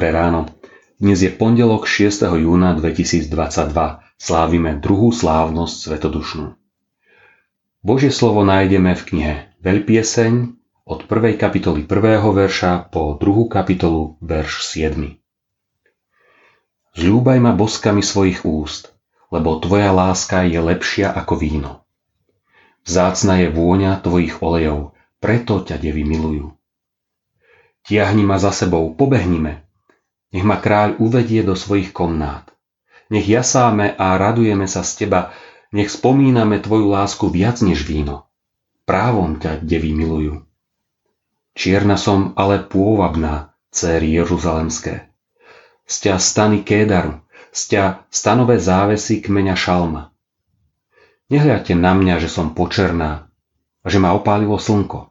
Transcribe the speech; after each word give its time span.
Dobré 0.00 0.16
ráno. 0.16 0.48
Dnes 0.96 1.20
je 1.20 1.28
pondelok 1.28 1.84
6. 1.84 2.24
júna 2.40 2.72
2022. 2.72 3.28
Slávime 4.16 4.80
druhú 4.80 5.12
slávnosť 5.12 5.76
svetodušnú. 5.76 6.56
Božie 7.84 8.08
slovo 8.08 8.40
nájdeme 8.40 8.96
v 8.96 9.02
knihe 9.04 9.34
Veľpieseň 9.60 10.56
od 10.88 11.04
1. 11.04 11.36
kapitoly 11.36 11.84
1. 11.84 12.16
verša 12.16 12.88
po 12.88 13.12
2. 13.20 13.52
kapitolu 13.52 14.16
verš 14.24 14.72
7. 14.72 15.20
Zľúbaj 16.96 17.38
ma 17.44 17.52
boskami 17.52 18.00
svojich 18.00 18.48
úst, 18.48 18.96
lebo 19.28 19.60
tvoja 19.60 19.92
láska 19.92 20.48
je 20.48 20.64
lepšia 20.64 21.12
ako 21.12 21.36
víno. 21.36 21.84
Vzácna 22.88 23.44
je 23.44 23.52
vôňa 23.52 24.00
tvojich 24.00 24.40
olejov, 24.40 24.96
preto 25.20 25.60
ťa 25.60 25.76
devy 25.76 26.08
milujú. 26.08 26.56
Tiahni 27.84 28.24
ma 28.24 28.40
za 28.40 28.48
sebou, 28.48 28.96
pobehnime, 28.96 29.68
nech 30.30 30.46
ma 30.46 30.62
kráľ 30.62 31.02
uvedie 31.02 31.42
do 31.42 31.58
svojich 31.58 31.90
komnát. 31.90 32.46
Nech 33.10 33.26
jasáme 33.26 33.98
a 33.98 34.14
radujeme 34.14 34.70
sa 34.70 34.86
z 34.86 35.04
teba, 35.06 35.34
nech 35.74 35.90
spomíname 35.90 36.62
tvoju 36.62 36.86
lásku 36.90 37.26
viac 37.30 37.58
než 37.62 37.82
víno. 37.82 38.30
Právom 38.86 39.38
ťa 39.38 39.62
devy 39.62 39.90
milujú. 39.94 40.46
Čierna 41.54 41.98
som, 41.98 42.34
ale 42.38 42.62
pôvabná, 42.62 43.54
céry 43.74 44.14
Jeruzalemské. 44.14 45.10
Sťa 45.86 46.22
stany 46.22 46.62
Kédaru, 46.62 47.18
sťa 47.50 48.06
stanové 48.10 48.62
závesy 48.62 49.18
kmeňa 49.18 49.58
Šalma. 49.58 50.14
Nehľadte 51.30 51.74
na 51.74 51.94
mňa, 51.94 52.22
že 52.22 52.30
som 52.30 52.54
počerná 52.54 53.30
a 53.82 53.86
že 53.86 53.98
ma 54.02 54.14
opálilo 54.14 54.58
slnko. 54.58 55.10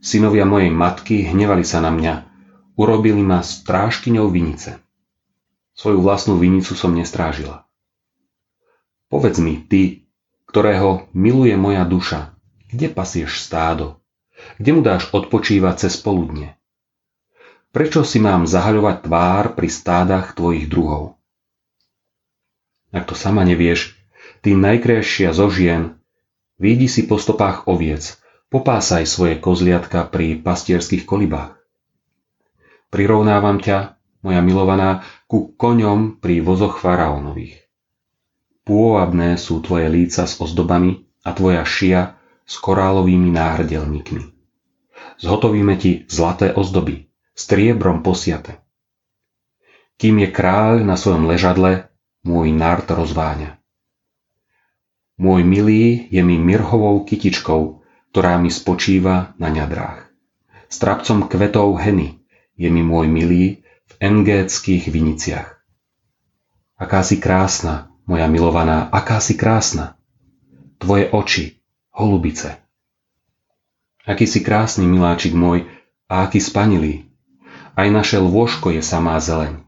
Synovia 0.00 0.48
mojej 0.48 0.72
matky 0.72 1.28
hnevali 1.28 1.64
sa 1.64 1.84
na 1.84 1.92
mňa, 1.92 2.29
Urobili 2.80 3.20
ma 3.20 3.44
strážkyňou 3.44 4.32
vinice. 4.32 4.80
Svoju 5.76 6.00
vlastnú 6.00 6.40
vinicu 6.40 6.72
som 6.72 6.96
nestrážila. 6.96 7.68
Povedz 9.12 9.36
mi, 9.36 9.60
ty, 9.60 10.08
ktorého 10.48 11.04
miluje 11.12 11.60
moja 11.60 11.84
duša, 11.84 12.32
kde 12.72 12.88
pasieš 12.88 13.36
stádo? 13.36 14.00
Kde 14.56 14.70
mu 14.72 14.80
dáš 14.80 15.12
odpočívať 15.12 15.84
cez 15.84 16.00
poludne? 16.00 16.56
Prečo 17.68 18.00
si 18.00 18.16
mám 18.16 18.48
zahaľovať 18.48 18.96
tvár 19.04 19.44
pri 19.52 19.68
stádach 19.68 20.32
tvojich 20.32 20.64
druhov? 20.64 21.20
Ak 22.96 23.04
to 23.04 23.12
sama 23.12 23.44
nevieš, 23.44 23.92
ty 24.40 24.56
najkrajšia 24.56 25.36
zo 25.36 25.52
žien, 25.52 26.00
výjdi 26.56 26.88
si 26.88 27.04
po 27.04 27.20
stopách 27.20 27.68
oviec, 27.68 28.16
popásaj 28.48 29.04
svoje 29.04 29.36
kozliatka 29.36 30.08
pri 30.08 30.40
pastierských 30.40 31.04
kolibách. 31.04 31.59
Prirovnávam 32.90 33.62
ťa, 33.62 33.96
moja 34.26 34.42
milovaná, 34.42 35.06
ku 35.30 35.54
koňom 35.54 36.18
pri 36.18 36.42
vozoch 36.42 36.82
faraónových. 36.82 37.70
Pôvabné 38.66 39.38
sú 39.38 39.62
tvoje 39.62 39.86
líca 39.86 40.26
s 40.26 40.36
ozdobami 40.42 41.06
a 41.22 41.30
tvoja 41.30 41.62
šia 41.62 42.20
s 42.44 42.58
korálovými 42.58 43.30
náhrdelníkmi. 43.30 44.22
Zhotovíme 45.22 45.78
ti 45.78 46.04
zlaté 46.10 46.50
ozdoby, 46.50 47.06
striebrom 47.32 48.02
posiate. 48.02 48.58
Kým 50.00 50.20
je 50.24 50.28
kráľ 50.32 50.82
na 50.82 50.98
svojom 50.98 51.30
ležadle, 51.30 51.92
môj 52.26 52.52
nárt 52.52 52.90
rozváňa. 52.90 53.60
Môj 55.20 55.44
milý 55.44 56.08
je 56.08 56.22
mi 56.24 56.40
mirhovou 56.40 57.04
kytičkou, 57.04 57.84
ktorá 58.10 58.40
mi 58.40 58.48
spočíva 58.48 59.36
na 59.36 59.52
ňadrách. 59.52 60.08
Strapcom 60.72 61.28
kvetov 61.28 61.76
heny, 61.76 62.19
je 62.60 62.68
mi 62.68 62.84
môj 62.84 63.08
milý 63.08 63.64
v 63.64 63.92
engéckých 64.04 64.92
viniciach. 64.92 65.48
Aká 66.76 67.00
si 67.00 67.16
krásna, 67.16 67.88
moja 68.04 68.28
milovaná, 68.28 68.92
aká 68.92 69.16
si 69.16 69.32
krásna. 69.32 69.96
Tvoje 70.76 71.08
oči, 71.08 71.56
holubice. 71.96 72.60
Aký 74.04 74.28
si 74.28 74.44
krásny, 74.44 74.84
miláčik 74.84 75.32
môj, 75.32 75.64
a 76.04 76.28
aký 76.28 76.36
spanilý. 76.36 77.08
Aj 77.72 77.88
naše 77.88 78.20
lôžko 78.20 78.76
je 78.76 78.84
samá 78.84 79.16
zeleň. 79.16 79.64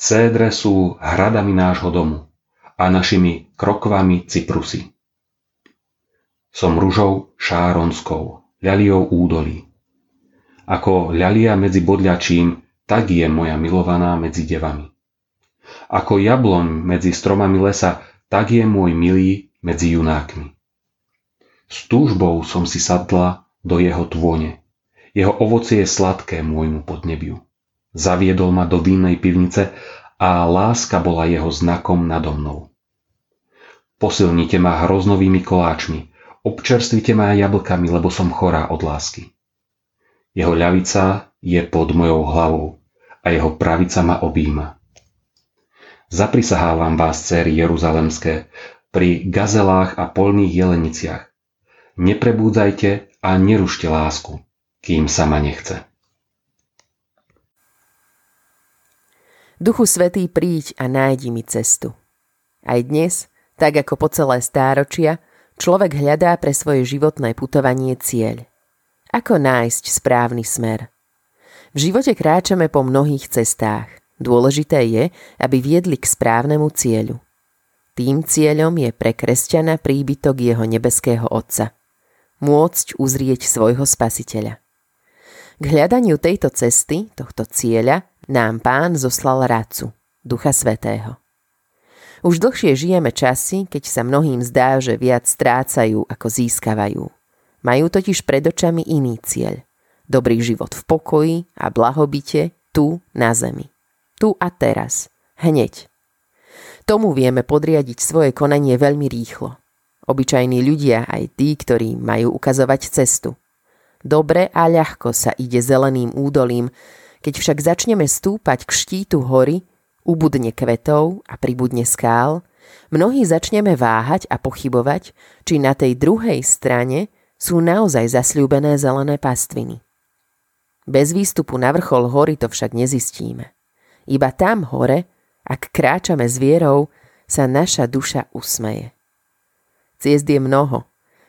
Cédre 0.00 0.48
sú 0.48 0.96
hradami 1.02 1.52
nášho 1.52 1.92
domu 1.92 2.32
a 2.78 2.88
našimi 2.88 3.52
krokvami 3.58 4.24
cyprusy. 4.24 4.94
Som 6.54 6.80
ružou 6.80 7.36
šáronskou, 7.36 8.48
ľaliou 8.64 9.10
údolí. 9.12 9.67
Ako 10.68 11.16
ľalia 11.16 11.56
medzi 11.56 11.80
bodľačím, 11.80 12.60
tak 12.84 13.08
je 13.08 13.24
moja 13.24 13.56
milovaná 13.56 14.20
medzi 14.20 14.44
devami. 14.44 14.92
Ako 15.88 16.20
jablon 16.20 16.84
medzi 16.84 17.16
stromami 17.16 17.56
lesa, 17.56 18.04
tak 18.28 18.52
je 18.52 18.68
môj 18.68 18.92
milý 18.92 19.48
medzi 19.64 19.96
junákmi. 19.96 20.52
S 21.68 21.88
túžbou 21.88 22.44
som 22.44 22.68
si 22.68 22.80
sadla 22.80 23.48
do 23.64 23.80
jeho 23.80 24.04
tvone. 24.04 24.60
Jeho 25.16 25.32
ovocie 25.32 25.84
je 25.84 25.88
sladké 25.88 26.44
môjmu 26.44 26.84
podnebiu. 26.84 27.40
Zaviedol 27.96 28.52
ma 28.52 28.68
do 28.68 28.80
vinnej 28.80 29.16
pivnice 29.16 29.72
a 30.20 30.44
láska 30.44 31.00
bola 31.00 31.24
jeho 31.24 31.48
znakom 31.48 32.04
nado 32.04 32.36
mnou. 32.36 32.68
Posilnite 33.96 34.60
ma 34.60 34.84
hroznovými 34.84 35.40
koláčmi, 35.40 36.12
občerstvite 36.44 37.16
ma 37.16 37.32
jablkami, 37.32 37.88
lebo 37.88 38.12
som 38.12 38.28
chorá 38.28 38.68
od 38.68 38.84
lásky. 38.84 39.32
Jeho 40.36 40.54
ľavica 40.56 41.32
je 41.40 41.60
pod 41.64 41.94
mojou 41.96 42.24
hlavou 42.28 42.66
a 43.24 43.26
jeho 43.30 43.56
pravica 43.56 44.00
ma 44.02 44.20
objíma. 44.20 44.78
Zaprisahávam 46.08 46.96
vás, 46.96 47.20
céry 47.20 47.52
Jeruzalemské, 47.60 48.48
pri 48.88 49.28
gazelách 49.28 50.00
a 50.00 50.08
polných 50.08 50.52
jeleniciach. 50.52 51.28
Neprebúdzajte 52.00 53.20
a 53.20 53.30
nerušte 53.36 53.90
lásku, 53.90 54.40
kým 54.80 55.10
sama 55.10 55.42
nechce. 55.42 55.84
Duchu 59.58 59.90
Svetý, 59.90 60.30
príď 60.30 60.78
a 60.78 60.86
nájdi 60.86 61.34
mi 61.34 61.42
cestu. 61.42 61.92
Aj 62.62 62.78
dnes, 62.78 63.26
tak 63.58 63.74
ako 63.74 63.98
po 63.98 64.08
celé 64.08 64.38
stáročia, 64.38 65.18
človek 65.58 65.98
hľadá 65.98 66.38
pre 66.38 66.54
svoje 66.54 66.86
životné 66.86 67.34
putovanie 67.34 67.98
cieľ. 67.98 68.46
Ako 69.08 69.40
nájsť 69.40 69.88
správny 69.88 70.44
smer? 70.44 70.92
V 71.72 71.88
živote 71.88 72.12
kráčame 72.12 72.68
po 72.68 72.84
mnohých 72.84 73.32
cestách. 73.32 73.88
Dôležité 74.20 74.84
je, 74.84 75.04
aby 75.40 75.64
viedli 75.64 75.96
k 75.96 76.04
správnemu 76.04 76.68
cieľu. 76.76 77.16
Tým 77.96 78.20
cieľom 78.20 78.76
je 78.76 78.90
pre 78.92 79.16
kresťana 79.16 79.80
príbytok 79.80 80.44
jeho 80.44 80.64
nebeského 80.68 81.24
Otca. 81.24 81.72
Môcť 82.44 83.00
uzrieť 83.00 83.48
svojho 83.48 83.88
spasiteľa. 83.88 84.60
K 85.58 85.64
hľadaniu 85.64 86.20
tejto 86.20 86.52
cesty, 86.52 87.10
tohto 87.16 87.48
cieľa, 87.48 88.06
nám 88.28 88.60
pán 88.60 88.94
zoslal 88.94 89.48
radcu, 89.48 89.90
Ducha 90.20 90.52
Svetého. 90.52 91.16
Už 92.20 92.38
dlhšie 92.38 92.76
žijeme 92.76 93.08
časy, 93.08 93.64
keď 93.64 93.82
sa 93.88 94.04
mnohým 94.04 94.44
zdá, 94.44 94.78
že 94.84 95.00
viac 95.00 95.24
strácajú 95.24 96.04
ako 96.06 96.26
získavajú. 96.28 97.17
Majú 97.62 97.90
totiž 97.90 98.22
pred 98.22 98.46
očami 98.46 98.86
iný 98.86 99.18
cieľ. 99.22 99.66
Dobrý 100.08 100.40
život 100.40 100.72
v 100.72 100.82
pokoji 100.86 101.36
a 101.58 101.68
blahobite 101.68 102.56
tu 102.72 103.02
na 103.12 103.34
zemi. 103.34 103.68
Tu 104.16 104.32
a 104.38 104.48
teraz. 104.48 105.10
Hneď. 105.38 105.86
Tomu 106.88 107.12
vieme 107.12 107.44
podriadiť 107.44 107.98
svoje 108.00 108.30
konanie 108.32 108.80
veľmi 108.80 109.06
rýchlo. 109.06 109.60
Obyčajní 110.08 110.64
ľudia, 110.64 111.04
aj 111.04 111.36
tí, 111.36 111.52
ktorí 111.52 112.00
majú 112.00 112.32
ukazovať 112.32 112.88
cestu. 112.88 113.36
Dobre 114.00 114.48
a 114.54 114.70
ľahko 114.70 115.12
sa 115.12 115.36
ide 115.36 115.60
zeleným 115.60 116.16
údolím, 116.16 116.72
keď 117.20 117.34
však 117.36 117.58
začneme 117.60 118.06
stúpať 118.08 118.64
k 118.64 118.70
štítu 118.72 119.26
hory, 119.26 119.66
ubudne 120.06 120.54
kvetov 120.54 121.20
a 121.28 121.36
pribudne 121.36 121.84
skál, 121.84 122.40
mnohí 122.88 123.26
začneme 123.26 123.76
váhať 123.76 124.24
a 124.32 124.40
pochybovať, 124.40 125.12
či 125.44 125.60
na 125.60 125.76
tej 125.76 125.98
druhej 125.98 126.40
strane 126.40 127.12
sú 127.38 127.62
naozaj 127.62 128.10
zasľúbené 128.12 128.74
zelené 128.76 129.16
pastviny. 129.16 129.80
Bez 130.84 131.14
výstupu 131.14 131.54
na 131.56 131.70
vrchol 131.70 132.10
hory 132.10 132.34
to 132.34 132.50
však 132.50 132.74
nezistíme. 132.74 133.54
Iba 134.10 134.34
tam 134.34 134.66
hore, 134.66 135.06
ak 135.46 135.70
kráčame 135.70 136.26
s 136.26 136.36
vierou, 136.36 136.90
sa 137.28 137.46
naša 137.46 137.86
duša 137.86 138.26
usmeje. 138.34 138.92
Ciest 140.00 140.26
je 140.26 140.40
mnoho 140.40 140.88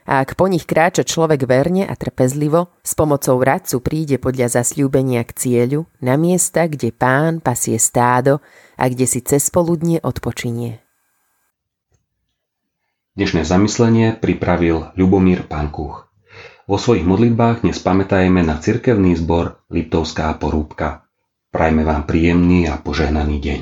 a 0.10 0.26
ak 0.26 0.34
po 0.34 0.50
nich 0.50 0.66
kráča 0.66 1.06
človek 1.06 1.46
verne 1.46 1.86
a 1.86 1.94
trpezlivo, 1.94 2.74
s 2.82 2.98
pomocou 2.98 3.38
radcu 3.38 3.78
príde 3.78 4.18
podľa 4.18 4.58
zasľúbenia 4.58 5.22
k 5.22 5.32
cieľu 5.38 5.86
na 6.02 6.18
miesta, 6.18 6.66
kde 6.66 6.90
pán 6.90 7.38
pasie 7.46 7.78
stádo 7.78 8.42
a 8.74 8.90
kde 8.90 9.06
si 9.06 9.22
cez 9.22 9.54
poludnie 9.54 10.02
odpočinie. 10.02 10.82
Dnešné 13.19 13.44
zamyslenie 13.44 14.16
pripravil 14.16 14.95
Ľubomír 14.95 15.44
Pankuch. 15.44 16.07
Vo 16.71 16.80
svojich 16.80 17.04
modlitbách 17.04 17.68
dnes 17.68 17.75
pamätajme 17.75 18.39
na 18.48 18.63
cirkevný 18.63 19.12
zbor 19.19 19.60
Liptovská 19.68 20.31
porúbka. 20.39 21.04
Prajme 21.51 21.83
vám 21.83 22.07
príjemný 22.07 22.71
a 22.71 22.80
požehnaný 22.80 23.44
deň. 23.44 23.62